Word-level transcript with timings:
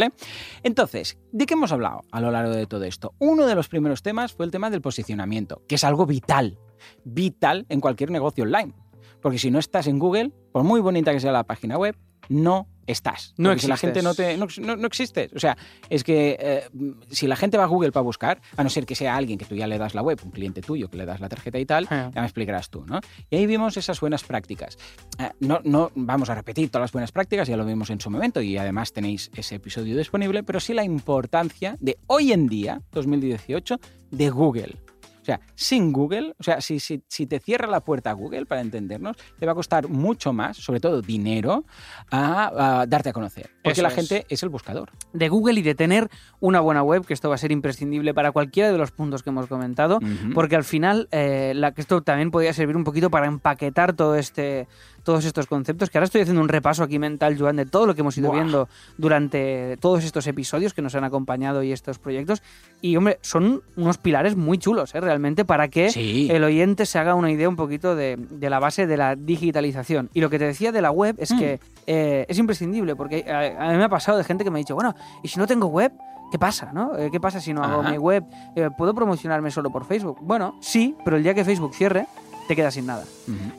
Entonces, 0.63 1.17
¿de 1.31 1.45
qué 1.45 1.53
hemos 1.53 1.71
hablado 1.71 2.01
a 2.11 2.21
lo 2.21 2.31
largo 2.31 2.53
de 2.53 2.67
todo 2.67 2.83
esto? 2.83 3.13
Uno 3.19 3.45
de 3.45 3.55
los 3.55 3.67
primeros 3.67 4.01
temas 4.01 4.33
fue 4.33 4.45
el 4.45 4.51
tema 4.51 4.69
del 4.69 4.81
posicionamiento, 4.81 5.61
que 5.67 5.75
es 5.75 5.83
algo 5.83 6.05
vital, 6.05 6.57
vital 7.03 7.65
en 7.69 7.81
cualquier 7.81 8.11
negocio 8.11 8.43
online. 8.43 8.73
Porque 9.21 9.39
si 9.39 9.51
no 9.51 9.59
estás 9.59 9.87
en 9.87 9.99
Google, 9.99 10.31
por 10.51 10.63
muy 10.63 10.79
bonita 10.79 11.11
que 11.11 11.19
sea 11.19 11.31
la 11.31 11.43
página 11.43 11.77
web, 11.77 11.97
no 12.29 12.67
estás. 12.87 13.33
No 13.37 13.49
Porque 13.49 13.61
si 13.61 13.67
la 13.67 13.77
gente 13.77 14.01
no 14.01 14.15
te. 14.15 14.35
No, 14.37 14.47
no, 14.61 14.75
no 14.75 14.87
existes. 14.87 15.31
O 15.33 15.39
sea, 15.39 15.55
es 15.89 16.03
que 16.03 16.37
eh, 16.39 16.63
si 17.11 17.27
la 17.27 17.35
gente 17.35 17.57
va 17.57 17.65
a 17.65 17.67
Google 17.67 17.91
para 17.91 18.01
buscar, 18.03 18.41
a 18.55 18.63
no 18.63 18.69
ser 18.69 18.85
que 18.85 18.95
sea 18.95 19.15
alguien 19.15 19.37
que 19.37 19.45
tú 19.45 19.55
ya 19.55 19.67
le 19.67 19.77
das 19.77 19.93
la 19.93 20.01
web, 20.01 20.19
un 20.23 20.31
cliente 20.31 20.61
tuyo 20.61 20.89
que 20.89 20.97
le 20.97 21.05
das 21.05 21.19
la 21.19 21.29
tarjeta 21.29 21.59
y 21.59 21.65
tal, 21.65 21.83
Eh. 21.91 22.09
ya 22.13 22.21
me 22.21 22.25
explicarás 22.25 22.69
tú, 22.69 22.85
¿no? 22.85 22.99
Y 23.29 23.35
ahí 23.35 23.45
vimos 23.45 23.77
esas 23.77 23.99
buenas 23.99 24.23
prácticas. 24.23 24.77
Eh, 25.19 25.29
no, 25.41 25.59
no 25.63 25.91
vamos 25.95 26.29
a 26.29 26.35
repetir 26.35 26.69
todas 26.69 26.83
las 26.83 26.91
buenas 26.91 27.11
prácticas, 27.11 27.47
ya 27.47 27.57
lo 27.57 27.65
vimos 27.65 27.89
en 27.89 27.99
su 27.99 28.09
momento 28.09 28.41
y 28.41 28.57
además 28.57 28.93
tenéis 28.93 29.29
ese 29.35 29.55
episodio 29.55 29.97
disponible, 29.97 30.43
pero 30.43 30.59
sí 30.59 30.73
la 30.73 30.83
importancia 30.83 31.75
de 31.79 31.97
hoy 32.07 32.31
en 32.31 32.47
día, 32.47 32.81
2018, 32.91 33.79
de 34.11 34.29
Google. 34.29 34.75
O 35.27 35.29
sea, 35.29 35.41
sin 35.55 35.91
Google, 35.91 36.33
o 36.39 36.43
sea, 36.43 36.61
si, 36.61 36.79
si, 36.79 37.03
si 37.05 37.27
te 37.27 37.41
cierra 37.41 37.67
la 37.67 37.81
puerta 37.81 38.11
a 38.11 38.13
Google, 38.13 38.45
para 38.45 38.61
entendernos, 38.61 39.17
te 39.37 39.45
va 39.45 39.51
a 39.51 39.55
costar 39.55 39.89
mucho 39.89 40.31
más, 40.31 40.55
sobre 40.55 40.79
todo 40.79 41.01
dinero, 41.01 41.65
a, 42.09 42.79
a 42.81 42.85
darte 42.85 43.09
a 43.09 43.13
conocer. 43.13 43.49
Porque 43.61 43.73
Eso 43.73 43.81
la 43.81 43.89
es. 43.89 43.95
gente 43.95 44.25
es 44.29 44.41
el 44.43 44.47
buscador. 44.47 44.89
De 45.11 45.27
Google 45.27 45.59
y 45.59 45.63
de 45.63 45.75
tener 45.75 46.09
una 46.39 46.61
buena 46.61 46.81
web, 46.81 47.05
que 47.05 47.13
esto 47.13 47.27
va 47.27 47.35
a 47.35 47.37
ser 47.37 47.51
imprescindible 47.51 48.13
para 48.13 48.31
cualquiera 48.31 48.71
de 48.71 48.77
los 48.77 48.91
puntos 48.91 49.21
que 49.21 49.31
hemos 49.31 49.47
comentado. 49.47 49.99
Porque 50.33 50.55
al 50.55 50.63
final, 50.63 51.09
eh, 51.11 51.51
la, 51.53 51.73
que 51.73 51.81
esto 51.81 52.01
también 52.01 52.31
podría 52.31 52.53
servir 52.53 52.77
un 52.77 52.85
poquito 52.85 53.09
para 53.09 53.27
empaquetar 53.27 53.91
todo 53.93 54.15
este, 54.15 54.69
todos 55.07 55.23
estos 55.23 55.47
conceptos, 55.47 55.89
que 55.89 55.97
ahora 55.97 56.03
estoy 56.03 56.19
haciendo 56.19 56.41
un 56.41 56.49
repaso 56.49 56.83
aquí 56.83 56.99
mental, 56.99 57.37
Joan, 57.39 57.55
de 57.55 57.65
todo 57.65 57.85
lo 57.85 57.95
que 57.95 58.01
hemos 58.01 58.17
ido 58.17 58.27
Buah. 58.27 58.39
viendo 58.41 58.67
durante 58.97 59.77
todos 59.77 60.03
estos 60.03 60.27
episodios 60.27 60.73
que 60.73 60.81
nos 60.81 60.95
han 60.95 61.05
acompañado 61.05 61.63
y 61.63 61.71
estos 61.71 61.97
proyectos. 61.97 62.43
Y, 62.81 62.97
hombre, 62.97 63.17
son 63.21 63.61
unos 63.77 63.97
pilares 63.97 64.35
muy 64.35 64.57
chulos, 64.57 64.93
¿eh? 64.95 64.99
realmente, 64.99 65.45
para 65.45 65.69
que 65.69 65.89
Sí. 65.91 66.27
el 66.29 66.43
oyente 66.43 66.85
se 66.85 66.99
haga 66.99 67.15
una 67.15 67.31
idea 67.31 67.47
un 67.47 67.55
poquito 67.55 67.95
de, 67.95 68.17
de 68.17 68.49
la 68.49 68.59
base 68.59 68.85
de 68.85 68.97
la 68.97 69.15
digitalización. 69.15 70.09
Y 70.13 70.19
lo 70.19 70.29
que 70.29 70.39
te 70.39 70.45
decía 70.45 70.73
de 70.73 70.81
la 70.81 70.91
web 70.91 71.15
es 71.19 71.31
Mm. 71.31 71.39
que 71.39 71.59
eh, 71.87 72.25
es 72.27 72.37
imprescindible, 72.37 72.97
porque 72.97 73.23
a, 73.31 73.65
a 73.69 73.71
mí 73.71 73.77
me 73.77 73.85
ha 73.85 73.89
pasado 73.89 74.17
de 74.17 74.25
gente 74.25 74.43
que 74.43 74.51
me 74.51 74.59
ha 74.59 74.61
dicho, 74.61 74.75
bueno, 74.75 74.93
¿y 75.23 75.29
si 75.29 75.39
no 75.39 75.47
tengo 75.47 75.67
web? 75.67 75.93
¿Qué 76.29 76.37
pasa? 76.37 76.71
¿no? 76.73 76.97
Eh, 76.97 77.07
¿Qué 77.09 77.21
pasa 77.21 77.39
si 77.39 77.53
no 77.53 77.63
hago 77.63 77.79
Ajá. 77.79 77.91
mi 77.91 77.97
web? 77.97 78.25
Eh, 78.57 78.69
¿Puedo 78.77 78.93
promocionarme 78.93 79.49
solo 79.51 79.69
por 79.69 79.85
Facebook? 79.85 80.17
Bueno, 80.21 80.57
sí, 80.59 80.93
pero 81.05 81.15
el 81.15 81.23
día 81.23 81.33
que 81.33 81.45
Facebook 81.45 81.73
cierre, 81.73 82.05
te 82.47 82.55
quedas 82.55 82.73
sin 82.73 82.85
nada. 82.85 83.03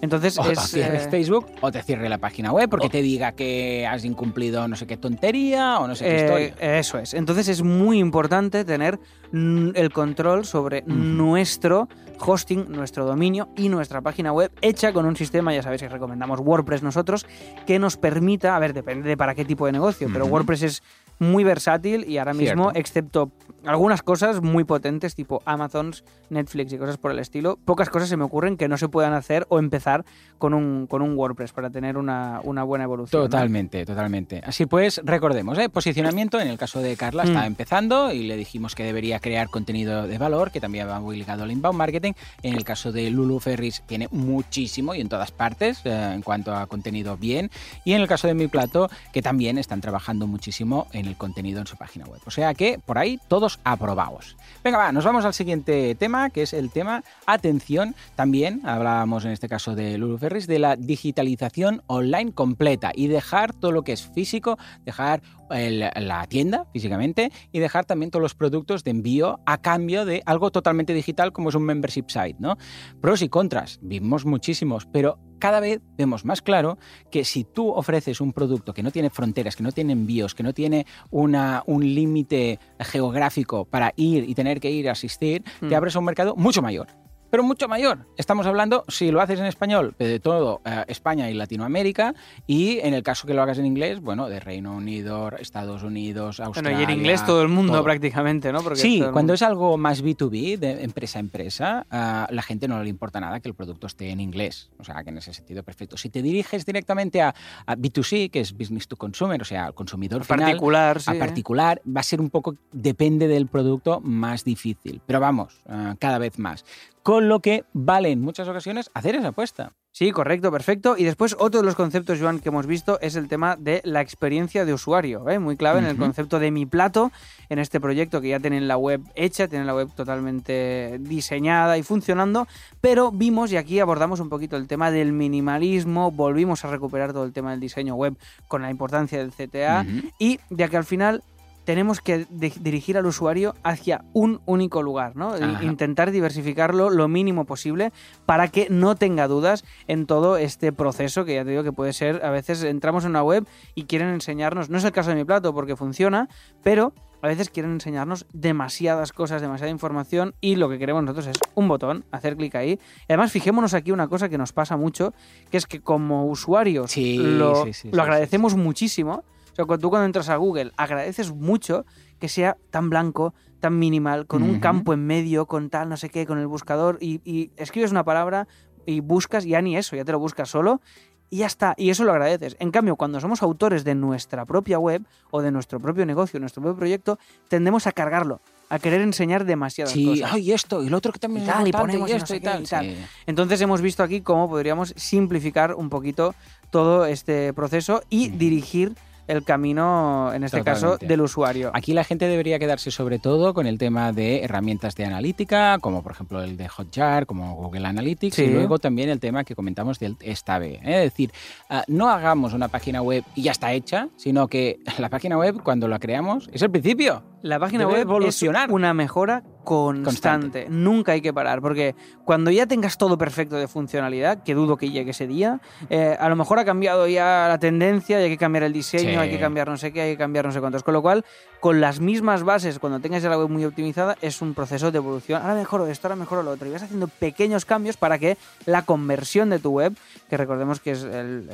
Entonces 0.00 0.38
O 0.38 0.50
es... 0.50 0.58
cierres 0.70 1.06
eh, 1.06 1.10
Facebook 1.10 1.46
o 1.60 1.70
te 1.70 1.82
cierre 1.82 2.08
la 2.08 2.18
página 2.18 2.52
web 2.52 2.68
porque 2.70 2.88
te 2.88 3.02
diga 3.02 3.32
que 3.32 3.86
has 3.86 4.04
incumplido 4.04 4.66
no 4.66 4.76
sé 4.76 4.86
qué 4.86 4.96
tontería 4.96 5.78
o 5.78 5.86
no 5.86 5.94
sé 5.94 6.04
qué 6.04 6.10
Eh, 6.10 6.44
historia. 6.48 6.78
eso 6.78 6.98
es. 6.98 7.14
Entonces 7.14 7.48
es 7.48 7.62
muy 7.62 7.98
importante 7.98 8.64
tener 8.64 8.98
el 9.32 9.90
control 9.92 10.46
sobre 10.46 10.82
nuestro 10.86 11.88
hosting, 12.20 12.70
nuestro 12.70 13.04
dominio 13.04 13.50
y 13.56 13.68
nuestra 13.68 14.00
página 14.00 14.32
web 14.32 14.50
hecha 14.62 14.92
con 14.92 15.04
un 15.06 15.16
sistema, 15.16 15.54
ya 15.54 15.62
sabéis 15.62 15.82
que 15.82 15.88
recomendamos 15.88 16.40
WordPress 16.40 16.82
nosotros, 16.82 17.26
que 17.66 17.78
nos 17.78 17.96
permita, 17.96 18.56
a 18.56 18.58
ver, 18.58 18.72
depende 18.72 19.08
de 19.08 19.16
para 19.16 19.34
qué 19.34 19.44
tipo 19.44 19.66
de 19.66 19.72
negocio, 19.72 20.08
pero. 20.12 20.26
WordPress 20.26 20.62
es 20.62 20.82
muy 21.18 21.44
versátil 21.44 22.04
y 22.08 22.18
ahora 22.18 22.34
mismo, 22.34 22.64
Cierto. 22.64 22.78
excepto 22.78 23.30
algunas 23.64 24.02
cosas 24.02 24.40
muy 24.40 24.64
potentes 24.64 25.14
tipo 25.14 25.42
Amazons, 25.44 26.04
Netflix 26.30 26.72
y 26.72 26.78
cosas 26.78 26.96
por 26.96 27.10
el 27.10 27.18
estilo, 27.18 27.58
pocas 27.64 27.90
cosas 27.90 28.08
se 28.08 28.16
me 28.16 28.24
ocurren 28.24 28.56
que 28.56 28.68
no 28.68 28.78
se 28.78 28.88
puedan 28.88 29.12
hacer 29.14 29.46
o 29.48 29.58
empezar 29.58 30.04
con 30.38 30.54
un, 30.54 30.86
con 30.86 31.02
un 31.02 31.16
WordPress 31.16 31.52
para 31.52 31.68
tener 31.70 31.96
una, 31.98 32.40
una 32.44 32.62
buena 32.62 32.84
evolución. 32.84 33.22
¿no? 33.22 33.28
Totalmente, 33.28 33.84
totalmente. 33.84 34.40
Así 34.46 34.66
pues, 34.66 35.00
recordemos, 35.04 35.58
¿eh? 35.58 35.68
posicionamiento, 35.68 36.38
en 36.40 36.48
el 36.48 36.56
caso 36.56 36.80
de 36.80 36.96
Carla 36.96 37.24
está 37.24 37.42
Mm. 37.42 37.46
empezando 37.46 38.12
y 38.12 38.22
le 38.28 38.36
dijimos 38.36 38.74
que 38.74 38.84
debería 38.84 39.18
crear 39.18 39.48
contenido 39.48 40.06
de 40.06 40.18
valor, 40.18 40.50
que 40.52 40.60
también 40.60 40.88
va 40.88 41.00
muy 41.00 41.16
ligado 41.16 41.42
al 41.42 41.50
inbound 41.50 41.76
marketing. 41.76 42.12
En 42.42 42.54
el 42.54 42.62
caso 42.64 42.92
de 42.92 43.10
Lulu 43.10 43.40
Ferris 43.40 43.82
tiene 43.86 44.06
muchísimo 44.12 44.94
y 44.94 45.00
en 45.00 45.08
todas 45.08 45.32
partes 45.32 45.80
eh, 45.84 46.12
en 46.14 46.22
cuanto 46.22 46.54
a 46.54 46.66
contenido 46.66 47.16
bien. 47.16 47.50
Y 47.84 47.92
en 47.94 48.00
el 48.02 48.06
caso 48.08 48.28
de 48.28 48.34
Mi 48.34 48.46
Plato, 48.46 48.88
que 49.12 49.20
también 49.20 49.58
están 49.58 49.80
trabajando 49.80 50.26
muchísimo 50.26 50.86
en 50.92 51.06
el 51.08 51.16
contenido 51.16 51.60
en 51.60 51.66
su 51.66 51.76
página 51.76 52.04
web. 52.06 52.20
O 52.26 52.30
sea 52.30 52.54
que 52.54 52.78
por 52.84 52.98
ahí 52.98 53.18
todos 53.28 53.58
aprobados. 53.64 54.36
Venga, 54.62 54.78
va, 54.78 54.92
nos 54.92 55.04
vamos 55.04 55.24
al 55.24 55.34
siguiente 55.34 55.94
tema, 55.94 56.30
que 56.30 56.42
es 56.42 56.52
el 56.52 56.70
tema, 56.70 57.02
atención, 57.26 57.94
también 58.16 58.62
hablábamos 58.64 59.24
en 59.24 59.32
este 59.32 59.48
caso 59.48 59.74
de 59.74 59.98
Lulu 59.98 60.18
Ferris, 60.18 60.46
de 60.46 60.58
la 60.58 60.76
digitalización 60.76 61.82
online 61.86 62.32
completa 62.32 62.92
y 62.94 63.08
dejar 63.08 63.52
todo 63.52 63.72
lo 63.72 63.82
que 63.82 63.92
es 63.92 64.06
físico, 64.06 64.58
dejar 64.84 65.22
la 65.50 66.26
tienda 66.26 66.66
físicamente 66.72 67.32
y 67.52 67.58
dejar 67.58 67.86
también 67.86 68.10
todos 68.10 68.22
los 68.22 68.34
productos 68.34 68.84
de 68.84 68.90
envío 68.90 69.40
a 69.46 69.58
cambio 69.58 70.04
de 70.04 70.22
algo 70.26 70.50
totalmente 70.50 70.92
digital 70.92 71.32
como 71.32 71.48
es 71.48 71.54
un 71.54 71.62
membership 71.62 72.04
site, 72.08 72.36
¿no? 72.38 72.58
Pros 73.00 73.22
y 73.22 73.28
contras, 73.28 73.78
vimos 73.80 74.26
muchísimos, 74.26 74.86
pero 74.86 75.18
cada 75.38 75.60
vez 75.60 75.80
vemos 75.96 76.24
más 76.24 76.42
claro 76.42 76.78
que 77.10 77.24
si 77.24 77.44
tú 77.44 77.70
ofreces 77.70 78.20
un 78.20 78.32
producto 78.32 78.74
que 78.74 78.82
no 78.82 78.90
tiene 78.90 79.10
fronteras, 79.10 79.56
que 79.56 79.62
no 79.62 79.72
tiene 79.72 79.92
envíos, 79.92 80.34
que 80.34 80.42
no 80.42 80.52
tiene 80.52 80.86
una, 81.10 81.62
un 81.66 81.82
límite 81.94 82.58
geográfico 82.80 83.64
para 83.64 83.92
ir 83.96 84.28
y 84.28 84.34
tener 84.34 84.60
que 84.60 84.70
ir 84.70 84.88
a 84.88 84.92
asistir, 84.92 85.42
Mm. 85.60 85.68
te 85.68 85.76
abres 85.76 85.96
a 85.96 85.98
un 85.98 86.04
mercado 86.04 86.34
mucho 86.36 86.62
mayor. 86.62 86.88
Pero 87.30 87.42
mucho 87.42 87.68
mayor. 87.68 88.06
Estamos 88.16 88.46
hablando, 88.46 88.84
si 88.88 89.10
lo 89.10 89.20
haces 89.20 89.38
en 89.38 89.46
español, 89.46 89.94
de 89.98 90.18
todo 90.20 90.60
eh, 90.64 90.84
España 90.88 91.30
y 91.30 91.34
Latinoamérica, 91.34 92.14
y 92.46 92.78
en 92.80 92.94
el 92.94 93.02
caso 93.02 93.26
que 93.26 93.34
lo 93.34 93.42
hagas 93.42 93.58
en 93.58 93.66
inglés, 93.66 94.00
bueno, 94.00 94.28
de 94.28 94.40
Reino 94.40 94.74
Unido, 94.74 95.30
Estados 95.38 95.82
Unidos, 95.82 96.40
Australia. 96.40 96.78
Bueno, 96.78 96.90
y 96.90 96.92
en 96.92 96.98
inglés 97.00 97.24
todo 97.26 97.42
el 97.42 97.48
mundo 97.48 97.74
todo. 97.74 97.84
prácticamente, 97.84 98.52
¿no? 98.52 98.62
Porque 98.62 98.80
Sí, 98.80 99.02
cuando 99.12 99.34
es 99.34 99.42
algo 99.42 99.76
más 99.76 100.02
B2B, 100.02 100.58
de 100.58 100.82
empresa 100.84 101.18
a 101.18 101.20
empresa, 101.20 101.86
a 101.90 102.28
la 102.30 102.42
gente 102.42 102.68
no 102.68 102.82
le 102.82 102.88
importa 102.88 103.20
nada 103.20 103.40
que 103.40 103.48
el 103.48 103.54
producto 103.54 103.86
esté 103.86 104.10
en 104.10 104.20
inglés. 104.20 104.70
O 104.78 104.84
sea, 104.84 105.02
que 105.04 105.10
en 105.10 105.18
ese 105.18 105.34
sentido, 105.34 105.62
perfecto. 105.62 105.96
Si 105.96 106.08
te 106.08 106.22
diriges 106.22 106.64
directamente 106.64 107.20
a, 107.20 107.34
a 107.66 107.76
B2C, 107.76 108.30
que 108.30 108.40
es 108.40 108.56
Business 108.56 108.88
to 108.88 108.96
Consumer, 108.96 109.40
o 109.40 109.44
sea, 109.44 109.66
al 109.66 109.74
consumidor 109.74 110.24
final, 110.24 110.40
particular, 110.40 111.00
sí. 111.00 111.10
a 111.10 111.18
particular, 111.18 111.82
va 111.84 112.00
a 112.00 112.04
ser 112.04 112.20
un 112.20 112.30
poco, 112.30 112.56
depende 112.72 113.28
del 113.28 113.46
producto, 113.46 114.00
más 114.00 114.44
difícil. 114.44 115.00
Pero 115.06 115.20
vamos, 115.20 115.60
ah, 115.68 115.94
cada 115.98 116.18
vez 116.18 116.38
más. 116.38 116.64
Con 117.08 117.26
lo 117.26 117.40
que 117.40 117.64
vale 117.72 118.10
en 118.10 118.20
muchas 118.20 118.48
ocasiones 118.48 118.90
hacer 118.92 119.16
esa 119.16 119.28
apuesta. 119.28 119.72
Sí, 119.92 120.10
correcto, 120.10 120.52
perfecto. 120.52 120.94
Y 120.98 121.04
después 121.04 121.34
otro 121.38 121.60
de 121.60 121.64
los 121.64 121.74
conceptos, 121.74 122.20
Joan, 122.20 122.38
que 122.38 122.50
hemos 122.50 122.66
visto 122.66 123.00
es 123.00 123.16
el 123.16 123.28
tema 123.28 123.56
de 123.56 123.80
la 123.82 124.02
experiencia 124.02 124.66
de 124.66 124.74
usuario, 124.74 125.26
¿eh? 125.30 125.38
muy 125.38 125.56
clave 125.56 125.78
en 125.78 125.86
el 125.86 125.96
concepto 125.96 126.38
de 126.38 126.50
mi 126.50 126.66
plato, 126.66 127.10
en 127.48 127.60
este 127.60 127.80
proyecto 127.80 128.20
que 128.20 128.28
ya 128.28 128.40
tienen 128.40 128.68
la 128.68 128.76
web 128.76 129.00
hecha, 129.14 129.48
tienen 129.48 129.66
la 129.66 129.74
web 129.74 129.88
totalmente 129.96 130.98
diseñada 131.00 131.78
y 131.78 131.82
funcionando, 131.82 132.46
pero 132.82 133.10
vimos 133.10 133.52
y 133.52 133.56
aquí 133.56 133.80
abordamos 133.80 134.20
un 134.20 134.28
poquito 134.28 134.58
el 134.58 134.66
tema 134.66 134.90
del 134.90 135.12
minimalismo, 135.14 136.10
volvimos 136.10 136.66
a 136.66 136.70
recuperar 136.70 137.14
todo 137.14 137.24
el 137.24 137.32
tema 137.32 137.52
del 137.52 137.60
diseño 137.60 137.94
web 137.94 138.18
con 138.48 138.60
la 138.60 138.70
importancia 138.70 139.18
del 139.18 139.32
CTA 139.32 139.86
y 140.18 140.40
de 140.50 140.68
que 140.68 140.76
al 140.76 140.84
final 140.84 141.22
tenemos 141.68 142.00
que 142.00 142.24
di- 142.30 142.54
dirigir 142.60 142.96
al 142.96 143.04
usuario 143.04 143.54
hacia 143.62 144.02
un 144.14 144.40
único 144.46 144.82
lugar, 144.82 145.16
¿no? 145.16 145.34
Ajá. 145.34 145.62
Intentar 145.62 146.10
diversificarlo 146.10 146.88
lo 146.88 147.08
mínimo 147.08 147.44
posible 147.44 147.92
para 148.24 148.48
que 148.48 148.68
no 148.70 148.94
tenga 148.96 149.28
dudas 149.28 149.66
en 149.86 150.06
todo 150.06 150.38
este 150.38 150.72
proceso 150.72 151.26
que 151.26 151.34
ya 151.34 151.44
te 151.44 151.50
digo 151.50 151.64
que 151.64 151.72
puede 151.72 151.92
ser, 151.92 152.24
a 152.24 152.30
veces 152.30 152.62
entramos 152.62 153.04
en 153.04 153.10
una 153.10 153.22
web 153.22 153.46
y 153.74 153.82
quieren 153.84 154.08
enseñarnos, 154.08 154.70
no 154.70 154.78
es 154.78 154.84
el 154.84 154.92
caso 154.92 155.10
de 155.10 155.16
mi 155.16 155.26
plato 155.26 155.52
porque 155.52 155.76
funciona, 155.76 156.30
pero 156.62 156.94
a 157.20 157.26
veces 157.26 157.50
quieren 157.50 157.72
enseñarnos 157.72 158.24
demasiadas 158.32 159.12
cosas, 159.12 159.42
demasiada 159.42 159.70
información 159.70 160.34
y 160.40 160.56
lo 160.56 160.70
que 160.70 160.78
queremos 160.78 161.02
nosotros 161.02 161.26
es 161.26 161.36
un 161.54 161.68
botón, 161.68 162.06
hacer 162.12 162.34
clic 162.38 162.54
ahí. 162.54 162.78
Y 163.00 163.12
además, 163.12 163.30
fijémonos 163.30 163.74
aquí 163.74 163.90
una 163.92 164.08
cosa 164.08 164.30
que 164.30 164.38
nos 164.38 164.54
pasa 164.54 164.78
mucho, 164.78 165.12
que 165.50 165.58
es 165.58 165.66
que 165.66 165.80
como 165.80 166.24
usuarios 166.28 166.92
Sí, 166.92 167.18
lo, 167.18 167.64
sí, 167.64 167.74
sí, 167.74 167.88
lo 167.90 167.96
sí, 167.96 168.00
agradecemos 168.00 168.54
muchísimo. 168.56 169.22
Sea, 169.58 169.66
cuando 169.66 169.82
tú 169.82 169.90
cuando 169.90 170.06
entras 170.06 170.28
a 170.28 170.36
Google 170.36 170.70
agradeces 170.76 171.32
mucho 171.32 171.84
que 172.20 172.28
sea 172.28 172.56
tan 172.70 172.90
blanco, 172.90 173.34
tan 173.58 173.76
minimal, 173.76 174.28
con 174.28 174.44
un 174.44 174.60
campo 174.60 174.92
en 174.92 175.04
medio, 175.04 175.46
con 175.46 175.68
tal, 175.68 175.88
no 175.88 175.96
sé 175.96 176.10
qué, 176.10 176.26
con 176.26 176.38
el 176.38 176.46
buscador 176.46 176.96
y, 177.00 177.20
y 177.24 177.50
escribes 177.56 177.90
una 177.90 178.04
palabra 178.04 178.46
y 178.86 179.00
buscas, 179.00 179.44
ya 179.44 179.60
ni 179.60 179.76
eso, 179.76 179.96
ya 179.96 180.04
te 180.04 180.12
lo 180.12 180.20
buscas 180.20 180.48
solo 180.48 180.80
y 181.28 181.38
ya 181.38 181.46
está, 181.46 181.74
y 181.76 181.90
eso 181.90 182.04
lo 182.04 182.12
agradeces. 182.12 182.56
En 182.60 182.70
cambio, 182.70 182.94
cuando 182.94 183.18
somos 183.20 183.42
autores 183.42 183.82
de 183.82 183.96
nuestra 183.96 184.46
propia 184.46 184.78
web 184.78 185.02
o 185.32 185.42
de 185.42 185.50
nuestro 185.50 185.80
propio 185.80 186.06
negocio, 186.06 186.38
nuestro 186.38 186.62
propio 186.62 186.78
proyecto, 186.78 187.18
tendemos 187.48 187.88
a 187.88 187.92
cargarlo, 187.92 188.40
a 188.70 188.78
querer 188.78 189.00
enseñar 189.00 189.44
demasiadas 189.44 189.92
Sí, 189.92 190.06
cosas. 190.06 190.30
ay, 190.34 190.52
esto, 190.52 190.84
y 190.84 190.88
lo 190.88 190.98
otro 190.98 191.12
que 191.12 191.18
también 191.18 191.44
Y 191.44 191.48
es 191.50 191.68
y 191.68 191.72
ponemos 191.72 192.08
y 192.08 192.12
y 192.12 192.14
no 192.14 192.16
esto 192.18 192.26
sé 192.28 192.36
y 192.36 192.40
qué, 192.40 192.44
tal. 192.46 192.62
y 192.62 192.66
tal. 192.66 192.84
sí. 192.86 192.96
Entonces 193.26 193.60
hemos 193.60 193.80
visto 193.82 194.04
aquí 194.04 194.20
cómo 194.20 194.48
podríamos 194.48 194.94
simplificar 194.96 195.74
un 195.74 195.90
poquito 195.90 196.34
todo 196.70 197.04
este 197.06 197.52
proceso 197.52 198.02
y 198.08 198.28
dirigir 198.28 198.94
el 199.28 199.44
camino, 199.44 200.32
en 200.34 200.42
este 200.44 200.62
caso, 200.64 200.96
del 200.98 201.20
usuario. 201.20 201.70
Aquí 201.74 201.92
la 201.92 202.02
gente 202.04 202.26
debería 202.26 202.58
quedarse 202.58 202.90
sobre 202.90 203.18
todo 203.18 203.54
con 203.54 203.66
el 203.66 203.78
tema 203.78 204.12
de 204.12 204.42
herramientas 204.42 204.94
de 204.96 205.04
analítica, 205.04 205.78
como 205.80 206.02
por 206.02 206.12
ejemplo 206.12 206.42
el 206.42 206.56
de 206.56 206.68
Hotjar, 206.68 207.26
como 207.26 207.54
Google 207.54 207.86
Analytics, 207.86 208.34
Sí. 208.36 208.44
y 208.44 208.50
luego 208.52 208.78
también 208.78 209.08
el 209.08 209.20
tema 209.20 209.44
que 209.44 209.54
comentamos 209.54 209.98
del 209.98 210.16
Stave. 210.22 210.80
¿eh? 210.84 211.04
Es 211.04 211.12
decir, 211.12 211.30
ah, 211.70 211.84
no 211.86 212.08
hagamos 212.08 212.52
una 212.54 212.68
página 212.68 213.02
web 213.02 213.22
y 213.34 213.42
ya 213.42 213.52
está 213.52 213.72
hecha, 213.72 214.08
sino 214.16 214.48
que 214.48 214.80
la 214.98 215.08
página 215.08 215.36
web, 215.38 215.62
cuando 215.62 215.88
la 215.88 215.98
creamos, 215.98 216.48
es 216.52 216.62
el 216.62 216.70
principio. 216.70 217.22
La 217.42 217.60
página 217.60 217.80
Debe 217.84 217.92
web 217.92 218.02
evolucionar. 218.02 218.68
es 218.68 218.74
una 218.74 218.92
mejora 218.94 219.44
constante. 219.68 220.04
Constante. 220.04 220.66
Nunca 220.70 221.12
hay 221.12 221.20
que 221.20 221.32
parar, 221.32 221.60
porque 221.60 221.94
cuando 222.24 222.50
ya 222.50 222.66
tengas 222.66 222.96
todo 222.96 223.18
perfecto 223.18 223.56
de 223.56 223.68
funcionalidad, 223.68 224.42
que 224.42 224.54
dudo 224.54 224.76
que 224.76 224.90
llegue 224.90 225.10
ese 225.10 225.26
día, 225.26 225.60
eh, 225.90 226.16
a 226.18 226.28
lo 226.28 226.36
mejor 226.36 226.58
ha 226.58 226.64
cambiado 226.64 227.06
ya 227.06 227.46
la 227.48 227.58
tendencia 227.58 228.20
y 228.20 228.24
hay 228.24 228.30
que 228.30 228.38
cambiar 228.38 228.62
el 228.64 228.72
diseño, 228.72 229.10
Sí. 229.10 229.16
hay 229.16 229.30
que 229.30 229.38
cambiar 229.38 229.68
no 229.68 229.76
sé 229.76 229.92
qué, 229.92 230.00
hay 230.02 230.12
que 230.12 230.18
cambiar 230.18 230.46
no 230.46 230.52
sé 230.52 230.60
cuántos. 230.60 230.82
Con 230.82 230.94
lo 230.94 231.02
cual, 231.02 231.24
con 231.60 231.80
las 231.80 232.00
mismas 232.00 232.42
bases, 232.44 232.78
cuando 232.78 233.00
tengas 233.00 233.22
la 233.24 233.36
web 233.38 233.48
muy 233.48 233.64
optimizada, 233.64 234.16
es 234.22 234.40
un 234.42 234.54
proceso 234.54 234.90
de 234.90 234.98
evolución. 234.98 235.42
Ahora 235.42 235.54
mejoro 235.54 235.86
esto, 235.86 236.06
ahora 236.08 236.16
mejoro 236.16 236.42
lo 236.42 236.52
otro. 236.52 236.66
Y 236.68 236.70
vas 236.72 236.82
haciendo 236.84 237.08
pequeños 237.08 237.64
cambios 237.64 237.96
para 237.96 238.18
que 238.18 238.36
la 238.64 238.82
conversión 238.82 239.50
de 239.50 239.58
tu 239.58 239.70
web, 239.72 239.94
que 240.30 240.36
recordemos 240.36 240.80
que 240.80 240.92
es 240.92 241.02
el- 241.02 241.48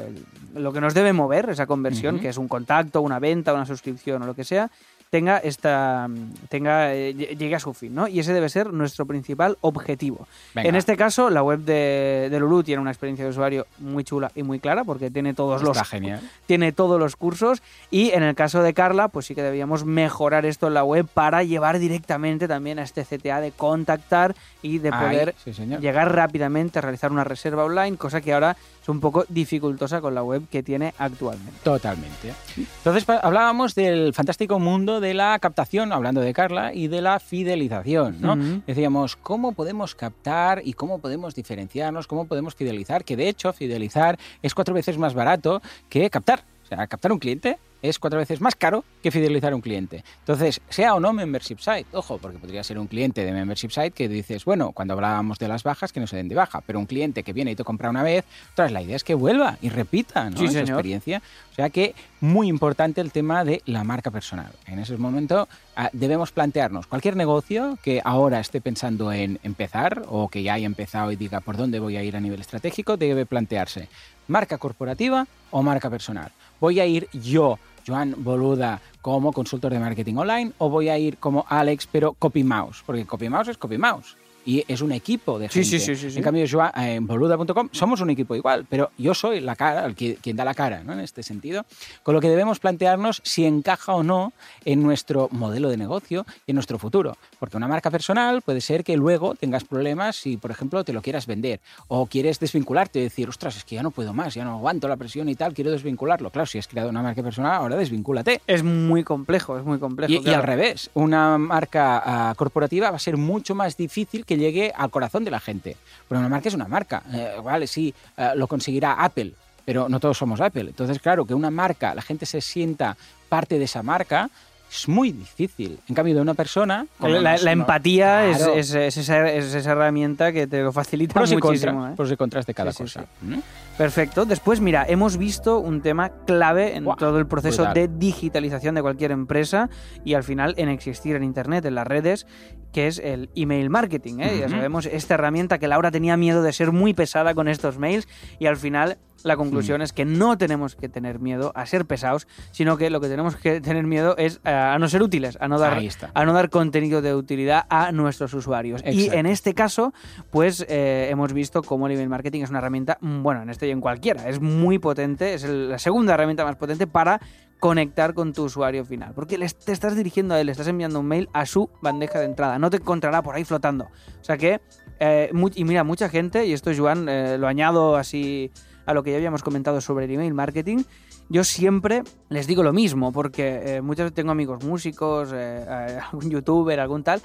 el- 0.54 0.62
lo 0.62 0.72
que 0.72 0.80
nos 0.80 0.94
debe 0.94 1.12
mover, 1.12 1.48
esa 1.50 1.66
conversión, 1.66 2.20
que 2.20 2.28
es 2.28 2.38
un 2.38 2.48
contacto, 2.48 3.00
una 3.00 3.18
venta, 3.18 3.52
una 3.54 3.66
suscripción 3.66 4.22
o 4.22 4.26
lo 4.26 4.34
que 4.34 4.44
sea, 4.44 4.70
tenga 5.14 5.38
esta 5.38 6.08
tenga 6.48 6.92
eh, 6.92 7.14
lle- 7.14 7.36
llegue 7.38 7.54
a 7.54 7.60
su 7.60 7.72
fin, 7.72 7.94
¿no? 7.94 8.08
Y 8.08 8.18
ese 8.18 8.32
debe 8.32 8.48
ser 8.48 8.72
nuestro 8.72 9.06
principal 9.06 9.56
objetivo. 9.60 10.26
Venga, 10.56 10.68
En 10.68 10.74
este 10.74 10.96
caso, 10.96 11.30
la 11.30 11.40
web 11.44 11.60
de, 11.60 12.26
de 12.32 12.40
Lulu 12.40 12.64
tiene 12.64 12.82
una 12.82 12.90
experiencia 12.90 13.24
de 13.24 13.30
usuario 13.30 13.64
muy 13.78 14.02
chula 14.02 14.32
y 14.34 14.42
muy 14.42 14.58
clara 14.58 14.82
porque 14.82 15.12
tiene 15.12 15.32
todos 15.32 15.62
los 15.62 15.76
está 15.76 15.84
genial. 15.84 16.20
tiene 16.46 16.72
todos 16.72 16.98
los 16.98 17.14
cursos 17.14 17.62
y 17.92 18.10
en 18.10 18.24
el 18.24 18.34
caso 18.34 18.60
de 18.64 18.74
Carla, 18.74 19.06
pues 19.06 19.26
sí 19.26 19.36
que 19.36 19.42
debíamos 19.44 19.84
mejorar 19.84 20.46
esto 20.46 20.66
en 20.66 20.74
la 20.74 20.82
web 20.82 21.06
para 21.06 21.44
llevar 21.44 21.78
directamente 21.78 22.48
también 22.48 22.80
a 22.80 22.82
este 22.82 23.04
CTA 23.04 23.40
de 23.40 23.52
contactar 23.52 24.34
y 24.62 24.78
de 24.78 24.88
Ahí, 24.92 25.00
poder 25.16 25.34
sí, 25.44 25.52
llegar 25.80 26.12
rápidamente 26.12 26.80
a 26.80 26.82
realizar 26.82 27.12
una 27.12 27.22
reserva 27.22 27.64
online, 27.64 27.96
cosa 27.96 28.20
que 28.20 28.32
ahora 28.32 28.56
es 28.84 28.88
un 28.90 29.00
poco 29.00 29.24
dificultosa 29.30 30.02
con 30.02 30.14
la 30.14 30.22
web 30.22 30.42
que 30.50 30.62
tiene 30.62 30.92
actualmente. 30.98 31.52
Totalmente. 31.62 32.34
Entonces 32.58 33.08
hablábamos 33.08 33.74
del 33.74 34.12
fantástico 34.12 34.58
mundo 34.58 35.00
de 35.00 35.14
la 35.14 35.38
captación, 35.38 35.90
hablando 35.90 36.20
de 36.20 36.34
Carla, 36.34 36.74
y 36.74 36.88
de 36.88 37.00
la 37.00 37.18
fidelización, 37.18 38.18
¿no? 38.20 38.36
Decíamos, 38.66 39.16
¿cómo 39.16 39.52
podemos 39.52 39.94
captar 39.94 40.60
y 40.62 40.74
cómo 40.74 40.98
podemos 40.98 41.34
diferenciarnos, 41.34 42.06
cómo 42.06 42.26
podemos 42.26 42.54
fidelizar? 42.54 43.04
Que 43.04 43.16
de 43.16 43.26
hecho, 43.30 43.54
fidelizar 43.54 44.18
es 44.42 44.54
cuatro 44.54 44.74
veces 44.74 44.98
más 44.98 45.14
barato 45.14 45.62
que 45.88 46.10
captar. 46.10 46.44
O 46.64 46.66
sea, 46.66 46.86
captar 46.86 47.10
un 47.10 47.18
cliente 47.18 47.56
es 47.84 47.98
cuatro 47.98 48.18
veces 48.18 48.40
más 48.40 48.54
caro 48.54 48.82
que 49.02 49.10
fidelizar 49.10 49.52
a 49.52 49.56
un 49.56 49.60
cliente. 49.60 50.02
Entonces, 50.20 50.62
sea 50.70 50.94
o 50.94 51.00
no 51.00 51.12
membership 51.12 51.58
site, 51.58 51.86
ojo, 51.92 52.16
porque 52.16 52.38
podría 52.38 52.64
ser 52.64 52.78
un 52.78 52.86
cliente 52.86 53.24
de 53.24 53.32
membership 53.32 53.70
site 53.70 53.90
que 53.90 54.08
dices, 54.08 54.46
bueno, 54.46 54.72
cuando 54.72 54.94
hablábamos 54.94 55.38
de 55.38 55.48
las 55.48 55.64
bajas, 55.64 55.92
que 55.92 56.00
no 56.00 56.06
se 56.06 56.16
den 56.16 56.28
de 56.28 56.34
baja, 56.34 56.62
pero 56.62 56.78
un 56.78 56.86
cliente 56.86 57.22
que 57.22 57.34
viene 57.34 57.50
y 57.50 57.56
te 57.56 57.62
compra 57.62 57.90
una 57.90 58.02
vez, 58.02 58.24
tras 58.54 58.72
la 58.72 58.80
idea 58.80 58.96
es 58.96 59.04
que 59.04 59.12
vuelva 59.12 59.58
y 59.60 59.68
repita 59.68 60.30
¿no? 60.30 60.38
Sí, 60.38 60.46
esa 60.46 60.60
experiencia. 60.60 61.20
O 61.52 61.54
sea 61.54 61.68
que 61.68 61.94
muy 62.20 62.48
importante 62.48 63.02
el 63.02 63.12
tema 63.12 63.44
de 63.44 63.60
la 63.66 63.84
marca 63.84 64.10
personal. 64.10 64.50
En 64.66 64.78
ese 64.78 64.96
momento 64.96 65.46
ah, 65.76 65.90
debemos 65.92 66.32
plantearnos 66.32 66.86
cualquier 66.86 67.16
negocio 67.16 67.78
que 67.82 68.00
ahora 68.02 68.40
esté 68.40 68.62
pensando 68.62 69.12
en 69.12 69.38
empezar 69.42 70.04
o 70.08 70.28
que 70.28 70.42
ya 70.42 70.54
haya 70.54 70.66
empezado 70.66 71.12
y 71.12 71.16
diga 71.16 71.40
por 71.40 71.58
dónde 71.58 71.80
voy 71.80 71.98
a 71.98 72.02
ir 72.02 72.16
a 72.16 72.20
nivel 72.20 72.40
estratégico, 72.40 72.96
debe 72.96 73.26
plantearse 73.26 73.88
marca 74.26 74.58
corporativa 74.58 75.26
o 75.50 75.62
marca 75.62 75.90
personal. 75.90 76.32
¿Voy 76.60 76.80
a 76.80 76.86
ir 76.86 77.08
yo, 77.12 77.58
Joan 77.86 78.14
Boluda, 78.18 78.80
como 79.02 79.32
consultor 79.32 79.72
de 79.72 79.78
marketing 79.78 80.16
online 80.16 80.52
o 80.58 80.70
voy 80.70 80.88
a 80.88 80.98
ir 80.98 81.18
como 81.18 81.44
Alex, 81.48 81.86
pero 81.90 82.14
copy 82.14 82.44
mouse? 82.44 82.82
Porque 82.84 83.04
copy 83.04 83.28
mouse 83.28 83.48
es 83.48 83.58
copy 83.58 83.78
mouse. 83.78 84.16
Y 84.46 84.64
es 84.68 84.80
un 84.80 84.92
equipo 84.92 85.38
de 85.38 85.48
gente. 85.48 85.68
sí, 85.68 85.80
sí, 85.80 85.96
sí, 85.96 86.10
sí. 86.10 86.16
En 86.16 86.22
cambio, 86.22 86.44
Joan, 86.50 86.70
eh, 86.76 86.94
en 86.94 87.06
boluda.com 87.06 87.68
somos 87.72 88.00
un 88.00 88.10
equipo 88.10 88.34
igual, 88.34 88.66
pero 88.68 88.90
yo 88.98 89.14
soy 89.14 89.40
la 89.40 89.56
cara, 89.56 89.86
el 89.86 89.94
que, 89.94 90.16
quien 90.16 90.36
da 90.36 90.44
la 90.44 90.54
cara, 90.54 90.82
¿no? 90.84 90.92
En 90.92 91.00
este 91.00 91.22
sentido. 91.22 91.64
Con 92.02 92.14
lo 92.14 92.20
que 92.20 92.28
debemos 92.28 92.58
plantearnos 92.58 93.20
si 93.24 93.44
encaja 93.44 93.94
o 93.94 94.02
no 94.02 94.32
en 94.64 94.82
nuestro 94.82 95.28
modelo 95.30 95.68
de 95.68 95.76
negocio 95.76 96.26
y 96.46 96.50
en 96.50 96.56
nuestro 96.56 96.78
futuro. 96.78 97.16
Porque 97.38 97.56
una 97.56 97.68
marca 97.68 97.90
personal 97.90 98.42
puede 98.42 98.60
ser 98.60 98.84
que 98.84 98.96
luego 98.96 99.34
tengas 99.34 99.64
problemas 99.64 100.16
si, 100.16 100.36
por 100.36 100.50
ejemplo, 100.50 100.84
te 100.84 100.92
lo 100.92 101.02
quieras 101.02 101.26
vender 101.26 101.60
o 101.88 102.06
quieres 102.06 102.38
desvincularte 102.40 102.98
y 102.98 103.02
decir, 103.02 103.28
ostras, 103.28 103.56
es 103.56 103.64
que 103.64 103.76
ya 103.76 103.82
no 103.82 103.90
puedo 103.90 104.12
más, 104.12 104.34
ya 104.34 104.44
no 104.44 104.54
aguanto 104.54 104.88
la 104.88 104.96
presión 104.96 105.28
y 105.28 105.34
tal, 105.34 105.54
quiero 105.54 105.70
desvincularlo. 105.70 106.30
Claro, 106.30 106.46
si 106.46 106.58
has 106.58 106.68
creado 106.68 106.90
una 106.90 107.02
marca 107.02 107.22
personal, 107.22 107.52
ahora 107.52 107.76
desvincúlate. 107.76 108.40
Es 108.46 108.62
muy 108.62 109.04
complejo, 109.04 109.58
es 109.58 109.64
muy 109.64 109.78
complejo. 109.78 110.12
Y, 110.12 110.28
al 110.28 110.42
revés, 110.42 110.90
una 110.94 111.38
marca 111.38 112.02
ah, 112.04 112.34
corporativa 112.36 112.90
va 112.90 112.96
a 112.96 113.00
ser 113.00 113.16
mucho 113.16 113.54
más 113.54 113.76
difícil 113.76 114.24
que 114.24 114.33
llegue 114.36 114.72
al 114.74 114.90
corazón 114.90 115.24
de 115.24 115.30
la 115.30 115.40
gente. 115.40 115.76
Pero 116.08 116.20
una 116.20 116.28
marca 116.28 116.48
es 116.48 116.54
una 116.54 116.68
marca. 116.68 117.02
Eh, 117.12 117.40
vale, 117.42 117.66
sí, 117.66 117.94
eh, 118.16 118.32
lo 118.36 118.46
conseguirá 118.46 118.94
Apple, 118.94 119.32
pero 119.64 119.88
no 119.88 120.00
todos 120.00 120.18
somos 120.18 120.40
Apple. 120.40 120.68
Entonces, 120.68 120.98
claro, 120.98 121.24
que 121.24 121.34
una 121.34 121.50
marca, 121.50 121.94
la 121.94 122.02
gente 122.02 122.26
se 122.26 122.40
sienta 122.40 122.96
parte 123.28 123.58
de 123.58 123.64
esa 123.64 123.82
marca, 123.82 124.30
es 124.70 124.88
muy 124.88 125.12
difícil. 125.12 125.78
En 125.88 125.94
cambio, 125.94 126.14
de 126.14 126.20
una 126.20 126.34
persona... 126.34 126.86
La, 127.00 127.52
empatía 127.52 128.26
es- 128.28 128.38
Claro. 128.38 128.54
es, 128.54 128.74
es 128.74 128.96
esa, 128.96 129.30
es 129.30 129.54
esa 129.54 129.72
herramienta 129.72 130.32
que 130.32 130.46
te 130.46 130.62
lo 130.62 130.72
facilita 130.72 131.14
pros 131.14 131.30
y, 131.30 131.36
muchísimo. 131.36 131.72
contras, 131.72 131.92
¿eh? 131.92 131.96
pros 131.96 132.12
y 132.12 132.16
contras 132.16 132.46
de 132.46 132.54
cada 132.54 132.72
Sí, 132.72 132.78
sí, 132.78 132.82
cosa. 132.82 133.06
¿Mm? 133.22 133.38
Perfecto. 133.78 134.24
Después, 134.24 134.60
mira, 134.60 134.84
hemos 134.88 135.16
visto 135.16 135.58
un 135.58 135.80
tema 135.80 136.10
clave 136.26 136.76
en 136.76 136.84
todo 136.96 137.18
el 137.18 137.26
proceso 137.26 137.62
brutal. 137.64 137.74
de 137.74 137.88
digitalización 137.98 138.74
de 138.74 138.82
cualquier 138.82 139.10
empresa 139.10 139.68
y 140.04 140.14
al 140.14 140.22
final 140.24 140.54
en 140.58 140.68
existir 140.68 141.16
en 141.16 141.24
Internet, 141.24 141.64
en 141.64 141.74
las 141.74 141.86
redes, 141.86 142.26
que 142.72 142.86
es 142.86 142.98
el 142.98 143.30
email 143.34 143.70
marketing. 143.70 144.20
¿eh? 144.20 144.38
Ya 144.40 144.48
sabemos, 144.48 144.86
esta 144.86 145.14
herramienta 145.14 145.58
que 145.58 145.68
Laura 145.68 145.90
tenía 145.90 146.16
miedo 146.16 146.42
de 146.42 146.52
ser 146.52 146.72
muy 146.72 146.94
pesada 146.94 147.34
con 147.34 147.48
estos 147.48 147.78
mails 147.78 148.06
y 148.38 148.46
al 148.46 148.56
final 148.56 148.98
la 149.24 149.36
conclusión 149.36 149.80
Mm. 149.80 149.82
es 149.82 149.92
que 149.92 150.04
no 150.04 150.38
tenemos 150.38 150.76
que 150.76 150.88
tener 150.88 151.18
miedo 151.18 151.52
a 151.54 151.66
ser 151.66 151.86
pesados, 151.86 152.28
sino 152.52 152.76
que 152.76 152.90
lo 152.90 153.00
que 153.00 153.08
tenemos 153.08 153.36
que 153.36 153.60
tener 153.60 153.84
miedo 153.84 154.16
es 154.16 154.40
eh, 154.44 154.50
a 154.50 154.78
no 154.78 154.88
ser 154.88 155.02
útiles, 155.02 155.36
a 155.40 155.48
no 155.48 155.58
dar 155.58 155.72
a 156.14 156.24
no 156.24 156.32
dar 156.32 156.50
contenido 156.50 157.02
de 157.02 157.14
utilidad 157.14 157.64
a 157.68 157.90
nuestros 157.92 158.32
usuarios. 158.34 158.82
Y 158.86 159.08
en 159.12 159.26
este 159.26 159.54
caso, 159.54 159.92
pues 160.30 160.64
eh, 160.68 161.08
hemos 161.10 161.32
visto 161.32 161.62
cómo 161.62 161.86
el 161.86 161.94
email 161.94 162.08
marketing 162.08 162.42
es 162.42 162.50
una 162.50 162.58
herramienta, 162.58 162.98
mm, 163.00 163.22
bueno, 163.22 163.42
en 163.42 163.50
este 163.50 163.66
y 163.66 163.70
en 163.70 163.80
cualquiera, 163.80 164.28
es 164.28 164.40
muy 164.40 164.78
potente, 164.78 165.34
es 165.34 165.44
el- 165.44 165.70
la 165.70 165.78
segunda 165.78 166.14
herramienta 166.14 166.44
más 166.44 166.56
potente 166.56 166.86
para 166.86 167.20
conectar 167.60 168.12
con 168.12 168.32
tu 168.34 168.44
usuario 168.44 168.84
final. 168.84 169.12
Porque 169.14 169.38
te 169.38 169.72
estás 169.72 169.96
dirigiendo 169.96 170.34
a 170.34 170.40
él, 170.40 170.46
le 170.46 170.52
estás 170.52 170.68
enviando 170.68 171.00
un 171.00 171.06
mail 171.06 171.28
a 171.32 171.46
su 171.46 171.70
bandeja 171.80 172.18
de 172.18 172.26
entrada, 172.26 172.58
no 172.58 172.68
te 172.68 172.76
encontrará 172.76 173.22
por 173.22 173.34
ahí 173.34 173.44
flotando. 173.44 173.84
O 173.84 174.24
sea 174.24 174.36
que, 174.36 174.60
eh, 175.00 175.30
y 175.54 175.64
mira, 175.64 175.82
mucha 175.82 176.08
gente, 176.10 176.44
y 176.44 176.52
esto 176.52 176.70
Joan 176.76 177.08
eh, 177.08 177.38
lo 177.38 177.46
añado 177.48 177.96
así 177.96 178.50
a 178.86 178.94
lo 178.94 179.02
que 179.02 179.10
ya 179.10 179.16
habíamos 179.16 179.42
comentado 179.42 179.80
sobre 179.80 180.04
el 180.06 180.10
email 180.10 180.34
marketing, 180.34 180.84
yo 181.28 181.44
siempre 181.44 182.02
les 182.28 182.46
digo 182.46 182.62
lo 182.62 182.72
mismo, 182.72 183.12
porque 183.12 183.76
eh, 183.76 183.80
muchas 183.82 184.04
veces 184.04 184.14
tengo 184.14 184.32
amigos 184.32 184.64
músicos, 184.64 185.30
eh, 185.32 185.64
eh, 185.66 185.98
algún 186.12 186.30
youtuber, 186.30 186.80
algún 186.80 187.02
tal, 187.02 187.22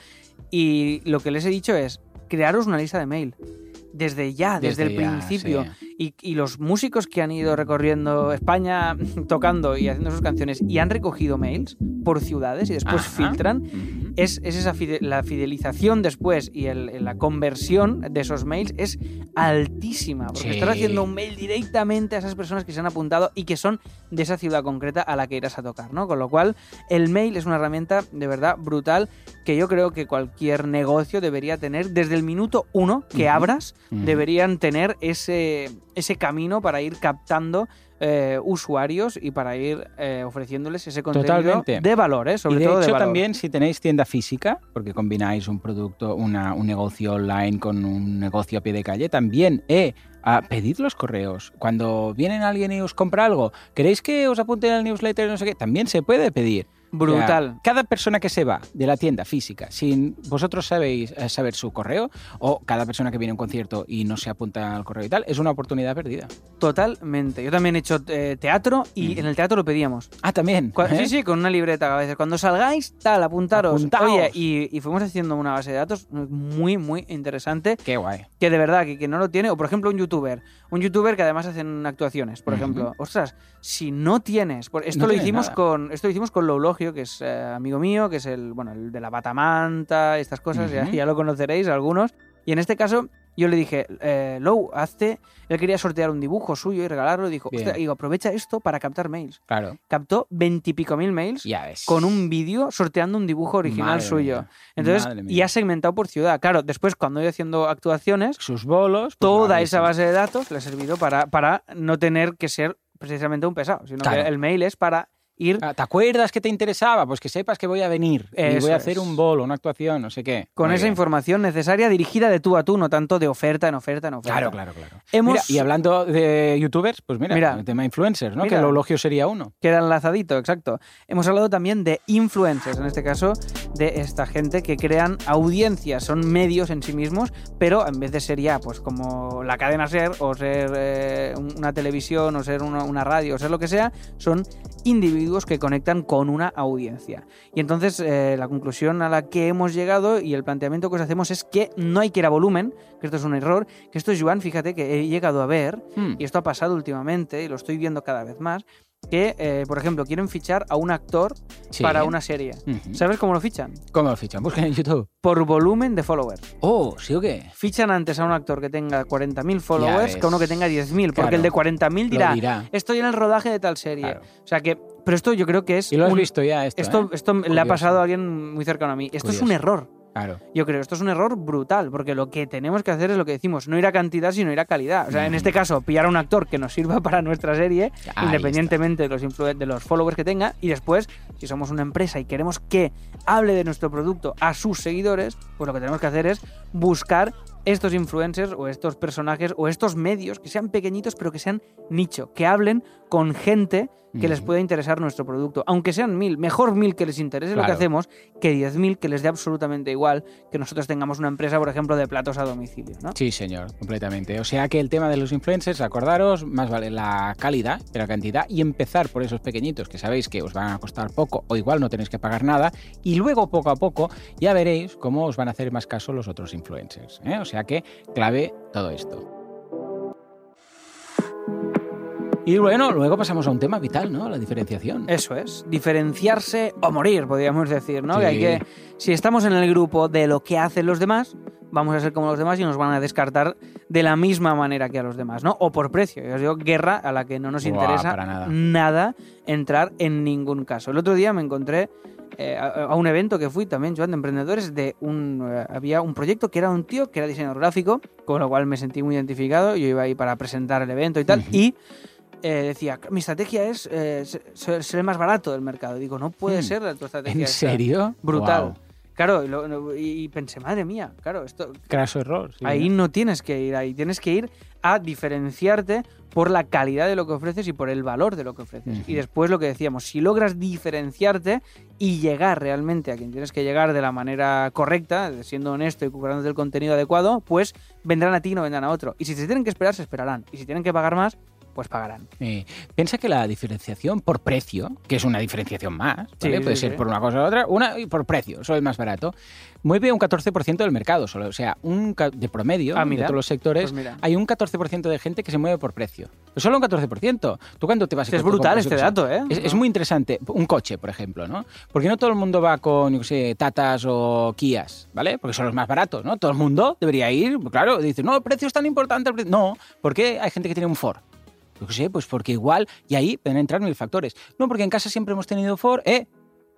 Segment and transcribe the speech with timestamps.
[0.52, 3.36] y lo que les he dicho es, crearos una lista de mail.
[3.92, 5.66] Desde ya, desde, Desde el ya, principio.
[5.80, 5.96] sí.
[5.98, 8.96] Y, y los músicos que han ido recorriendo España
[9.28, 13.10] tocando y haciendo sus canciones y han recogido mails por ciudades y después Ajá.
[13.30, 13.64] filtran,
[14.16, 18.98] es, es esa fide- la fidelización después y el- la conversión de esos mails es
[19.36, 20.28] altísima.
[20.28, 20.50] Porque Sí.
[20.50, 23.80] estás haciendo un mail directamente a esas personas que se han apuntado y que son
[24.12, 26.08] de esa ciudad concreta a la que irás a tocar, ¿no?
[26.08, 26.56] Con lo cual,
[26.90, 29.10] el mail es una herramienta de verdad brutal
[29.46, 34.58] que yo creo que cualquier negocio debería tener desde el minuto uno que abras, deberían
[34.58, 37.68] tener ese, ese camino para ir captando
[38.00, 41.80] eh, usuarios y para ir eh, ofreciéndoles ese contenido Totalmente.
[41.82, 42.38] de valor, ¿eh?
[42.38, 43.08] sobre y de todo hecho de valor.
[43.08, 48.20] también si tenéis tienda física, porque combináis un producto, una- un negocio online con un
[48.20, 51.54] negocio a pie de calle, también eh, a pedid los correos.
[51.60, 55.30] Cuando viene alguien y os compra algo, ¿queréis que os apunten al newsletter?
[55.30, 56.68] No sé qué, también se puede pedir.
[56.92, 57.60] Brutal.
[57.64, 61.72] Cada persona que se va de la tienda física, sin vosotros sabéis eh, saber su
[61.72, 65.06] correo, o cada persona que viene a un concierto y no se apunta al correo
[65.06, 66.28] y tal, es una oportunidad perdida.
[66.58, 67.44] Totalmente.
[67.44, 70.10] Yo también he hecho eh, teatro y en el teatro lo pedíamos.
[70.22, 70.72] Ah, también.
[70.74, 70.98] Cua- ¿eh?
[71.00, 72.16] Sí, sí, con una libreta a veces.
[72.16, 73.76] Cuando salgáis, tal, apuntaros.
[73.76, 74.12] Apuntaos.
[74.12, 77.78] Oye, y, y fuimos haciendo una base de datos muy, muy interesante.
[77.84, 78.26] Qué guay.
[78.40, 79.50] Que de verdad, que, que no lo tiene.
[79.50, 80.42] O por ejemplo, un youtuber.
[80.72, 82.42] Un youtuber que además hacen actuaciones.
[82.42, 84.70] Por ejemplo, ostras, si no tienes.
[84.70, 85.56] por- Esto No lo hicimos nada.
[85.56, 85.92] con.
[85.92, 88.92] Esto lo hicimos con Loulogio, que es eh, amigo mío, que es el, bueno, el
[88.92, 92.14] de la batamanta, estas cosas, ya, ya lo conoceréis algunos.
[92.46, 93.10] Y en este caso,
[93.40, 95.20] yo le dije, eh, Lou, hazte.
[95.50, 97.28] Él quería sortear un dibujo suyo y regalarlo.
[97.28, 97.50] Y dijo.
[97.52, 99.42] "Hostia", digo, aprovecha esto para captar mails.
[99.48, 99.78] Claro.
[99.88, 101.86] Captó veintipico mil mails Ya ves.
[101.86, 104.36] con un vídeo sorteando un dibujo original Madre suyo.
[104.42, 106.40] mía, Entonces, y ha segmentado por ciudad.
[106.40, 109.16] Claro, después cuando ido haciendo actuaciones, sus bolos.
[109.16, 112.78] pues, toda esa base de datos le ha servido para, para no tener que ser
[113.00, 114.22] precisamente un pesado, sino Claro.
[114.24, 117.08] que el mail es para ir Ah, ¿Te acuerdas que te interesaba?
[117.08, 118.98] Pues que sepas que voy a venir y Eso voy a hacer es.
[119.00, 120.50] un bolo, una actuación, no sé qué.
[120.54, 120.92] con Muy esa bien.
[120.94, 124.34] información necesaria dirigida de tú a tú, no tanto de oferta en oferta en oferta.
[124.38, 124.98] Claro, claro, claro.
[125.12, 127.56] Hemos Mira, y hablando de youtubers, pues mira, Mira.
[127.58, 128.44] el tema influencers, ¿no?
[128.44, 128.58] Mira.
[128.58, 129.54] Que el elogio sería uno.
[129.62, 130.80] Queda enlazadito, exacto.
[131.08, 133.34] Hemos hablado también de influencers, en este caso
[133.76, 138.20] de esta gente que crean audiencias, son medios en sí mismos, pero en vez de
[138.20, 142.62] ser ya pues como la cadena ser o ser eh, un- una televisión o ser
[142.62, 144.44] una, una radio o ser lo que sea, son
[144.84, 147.26] individuos que conectan con una audiencia.
[147.54, 151.02] Y entonces eh, la conclusión a la que hemos llegado y el planteamiento que os
[151.02, 153.98] hacemos es que no hay que ir a volumen, que esto es un error, que
[153.98, 156.16] esto es Joan, fíjate que he llegado a ver Hmm.
[156.18, 158.64] y esto ha pasado últimamente y lo estoy viendo cada vez más,
[159.10, 161.34] que, eh, por ejemplo, quieren fichar a un actor
[161.70, 161.84] Sí.
[161.84, 162.52] para una serie.
[162.92, 163.74] ¿Sabes cómo lo fichan?
[163.94, 164.44] ¿Cómo lo fichan?
[164.44, 165.08] Busquen en YouTube.
[165.22, 166.58] Por volumen de followers.
[166.60, 167.50] Oh, ¿sí o qué?
[167.54, 171.14] Fichan antes a un actor que tenga 40.000 followers que a uno que tenga 10.000,
[171.14, 171.36] porque Claro.
[171.38, 172.66] el de 40.000 Lo dirá, dirá.
[172.74, 174.04] estoy en el rodaje de tal serie.
[174.04, 174.22] Claro.
[174.44, 175.92] O sea que, pero esto yo creo que es...
[175.92, 177.10] Y lo has un- visto ya esto, Esto, ¿eh?
[177.14, 179.10] esto le ha pasado a alguien muy cercano a mí.
[179.14, 179.90] Esto es un error.
[180.12, 180.40] Claro.
[180.56, 183.26] Yo creo, esto es un error brutal, porque lo que tenemos que hacer es lo
[183.26, 185.08] que decimos, no ir a cantidad, sino ir a calidad.
[185.08, 187.92] O sea, en este caso, pillar a un actor que nos sirva para nuestra serie,
[188.16, 192.20] Ahí independientemente de los, de los followers que tenga, y después, si somos una empresa
[192.20, 192.92] y queremos que
[193.28, 196.42] hable de nuestro producto a sus seguidores, pues lo que tenemos que hacer es
[196.74, 197.34] buscar
[197.66, 202.34] estos influencers o estos personajes o estos medios que sean pequeñitos pero que sean nicho,
[202.34, 203.90] que hablen con gente
[204.20, 205.64] que les pueda interesar nuestro producto.
[205.68, 208.10] Aunque sean mil, mejor mil que les interese lo que hacemos
[208.42, 211.96] que diez mil que les dé absolutamente igual que nosotros tengamos una empresa, por ejemplo,
[211.96, 212.98] de platos a domicilio.
[213.02, 213.12] ¿no?
[213.16, 214.40] Sí, señor, completamente.
[214.40, 218.08] O sea que el tema de los influencers, acordaros, más vale la calidad que la
[218.08, 221.56] cantidad y empezar por esos pequeñitos que sabéis que os van a costar poco o
[221.56, 222.72] igual no tenéis que pagar nada
[223.04, 226.28] y luego poco a poco ya veréis cómo os van a hacer más caso los
[226.28, 227.22] otros influencers.
[227.24, 227.38] ¿eh?
[227.40, 229.40] O sea que clave todo esto.
[232.50, 234.28] Y bueno, luego pasamos a un tema vital, ¿no?
[234.28, 235.08] La diferenciación.
[235.08, 238.16] Eso es, diferenciarse o morir, podríamos decir, ¿no?
[238.16, 238.22] Sí.
[238.22, 238.66] Que hay que,
[238.98, 241.38] si estamos en el grupo de lo que hacen los demás,
[241.70, 243.56] vamos a ser como los demás y nos van a descartar
[243.88, 245.58] de la misma manera que a los demás, ¿no?
[245.60, 246.24] O por precio.
[246.24, 248.48] Yo os digo, guerra a la que no nos Buah, interesa nada.
[248.50, 249.16] nada
[249.46, 250.90] entrar en ningún caso.
[250.90, 251.92] El otro día me encontré
[252.40, 256.02] eh, a, a un evento que fui también, Joan, de emprendedores, de un, eh, había
[256.02, 259.04] un proyecto que era un tío que era diseñador gráfico, con lo cual me sentí
[259.04, 259.76] muy identificado.
[259.76, 261.76] Yo iba ahí para presentar el evento y tal, y
[262.44, 265.96] eh, decía, mi estrategia es eh, se- se- ser el más barato del mercado.
[265.96, 266.64] Digo, no puede Hmm.
[266.64, 267.38] ser tu estrategia.
[267.38, 267.58] ¿En esta".
[267.70, 268.16] serio?
[268.22, 268.74] Brutal.
[269.14, 272.54] Claro, y, lo- y pensé, madre mía, claro, esto, Craso error.
[272.58, 272.64] sí.
[272.66, 274.50] ahí no tienes que ir ahí, tienes que ir
[274.82, 276.04] a diferenciarte
[276.34, 279.00] por la calidad de lo que ofreces y por el valor de lo que ofreces.
[279.10, 281.62] Y después lo que decíamos, si logras diferenciarte
[281.98, 286.10] y llegar realmente a quien tienes que llegar de la manera correcta, siendo honesto y
[286.10, 287.74] curándote el contenido adecuado, pues
[288.06, 289.16] vendrán a ti y no vendrán a otro.
[289.18, 290.46] Y si se tienen que esperar, se esperarán.
[290.54, 291.38] Y si tienen que pagar más,
[291.80, 292.28] pues pagarán.
[292.42, 296.28] Eh, piensa que la diferenciación por precio, que es una diferenciación más, ¿vale?
[296.58, 296.98] Sí, puede sí, ser sí.
[296.98, 299.34] por una cosa u otra, una y por precio, soy el más barato,
[299.84, 301.48] mueve un 14% del mercado solo.
[301.48, 305.20] O sea, un de promedio Ah, de todos los sectores, Pues hay un 14% de
[305.20, 306.28] gente que se mueve por precio.
[306.54, 307.58] Pero solo un 14%.
[307.80, 309.42] ¿Tú cuándo te vas a Es brutal este dato, ¿eh?
[309.50, 310.40] Es, es muy interesante.
[310.48, 311.64] Un coche, por ejemplo, ¿no?
[311.94, 315.38] Porque no todo el mundo va con, yo sé, Tatas o Kias, ¿vale?
[315.38, 316.36] Porque son los más baratos, ¿no?
[316.36, 319.30] Todo el mundo debería ir, claro, dice, no, el precio es tan importante.
[319.30, 319.50] el precio".
[319.50, 321.18] No, porque hay gente que tiene un Ford.
[321.80, 324.36] Yo qué sé, pues porque igual, y ahí pueden entrar mil factores.
[324.58, 326.28] No, porque en casa siempre hemos tenido Ford, ¿eh?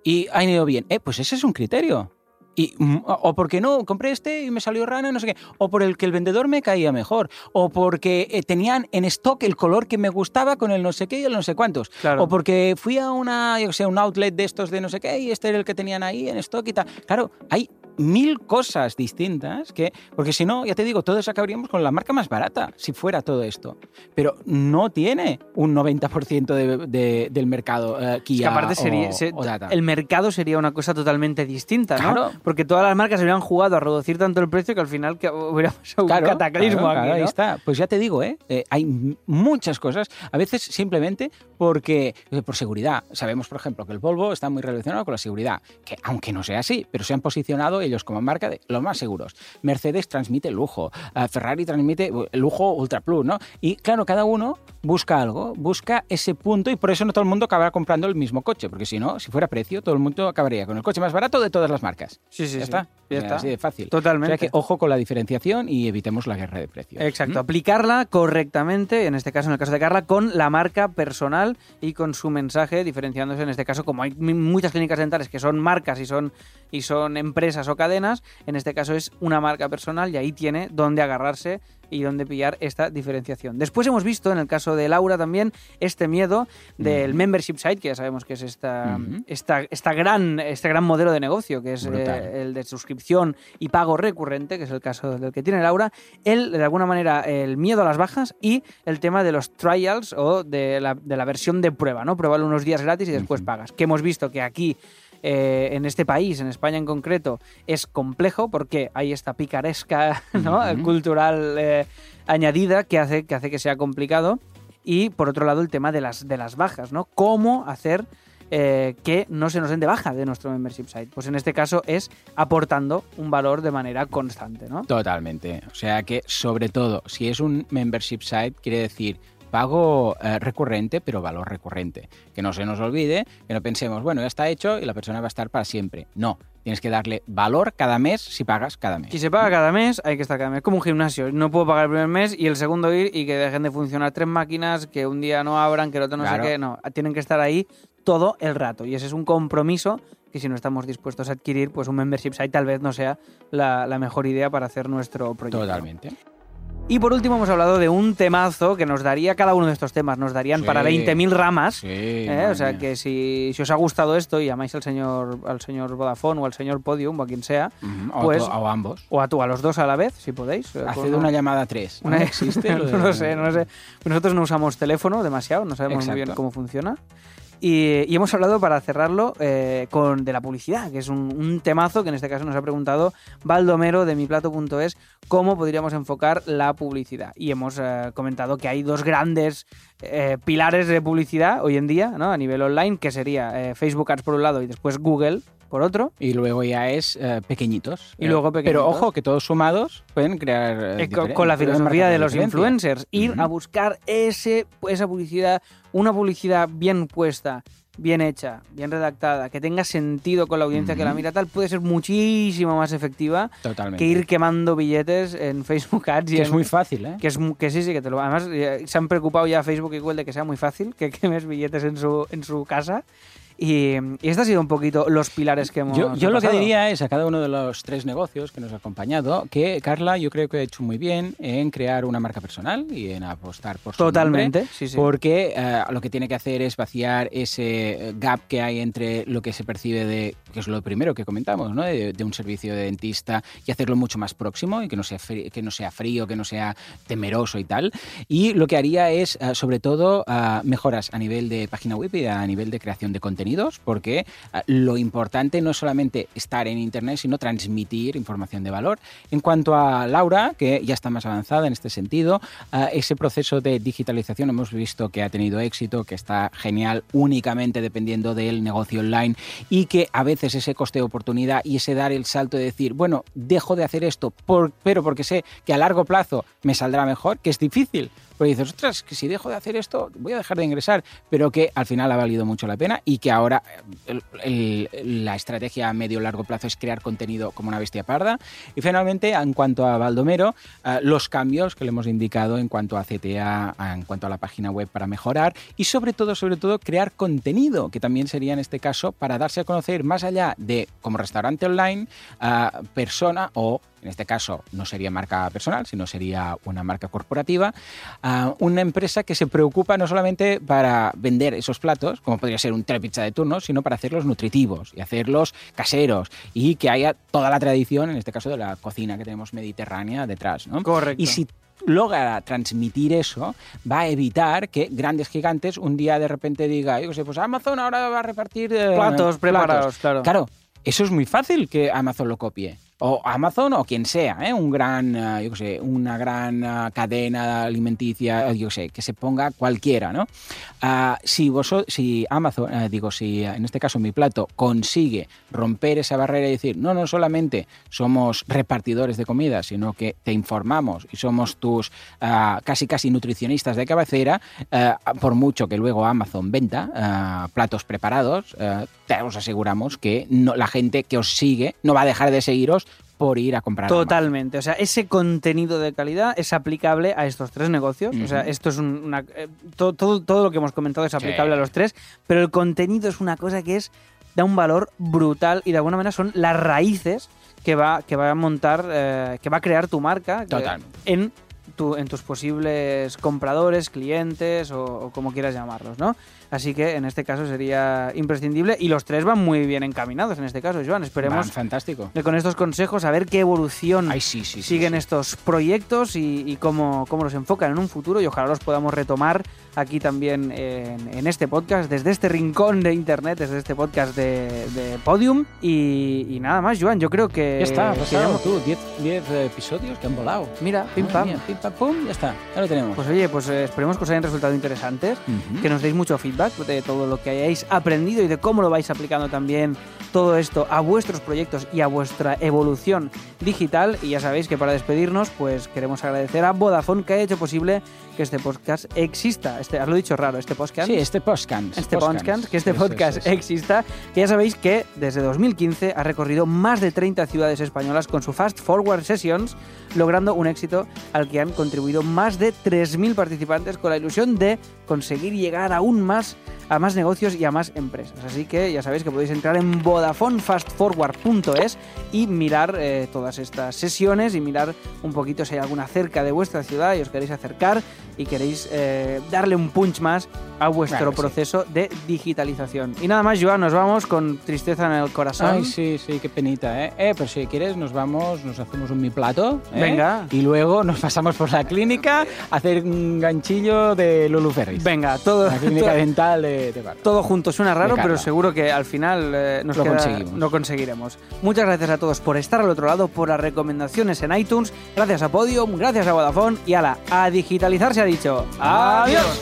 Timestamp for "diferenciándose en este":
72.84-73.66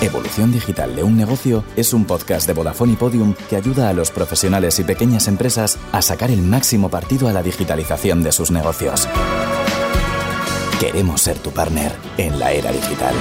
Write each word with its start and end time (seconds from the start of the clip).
Evolución 0.00 0.52
Digital 0.52 0.94
de 0.94 1.02
un 1.02 1.16
Negocio 1.16 1.64
es 1.76 1.92
un 1.92 2.04
podcast 2.04 2.46
de 2.46 2.52
Vodafone 2.52 2.92
y 2.92 2.96
Podium 2.96 3.34
que 3.50 3.56
ayuda 3.56 3.88
a 3.88 3.92
los 3.92 4.10
profesionales 4.10 4.78
y 4.78 4.84
pequeñas 4.84 5.26
empresas 5.26 5.78
a 5.92 6.02
sacar 6.02 6.30
el 6.30 6.40
máximo 6.40 6.88
partido 6.88 7.28
a 7.28 7.32
la 7.32 7.42
digitalización 7.42 8.22
de 8.22 8.32
sus 8.32 8.50
negocios. 8.50 9.08
Queremos 10.78 11.20
ser 11.20 11.38
tu 11.38 11.50
partner 11.50 11.92
en 12.16 12.38
la 12.38 12.52
era 12.52 12.70
digital. 12.70 13.14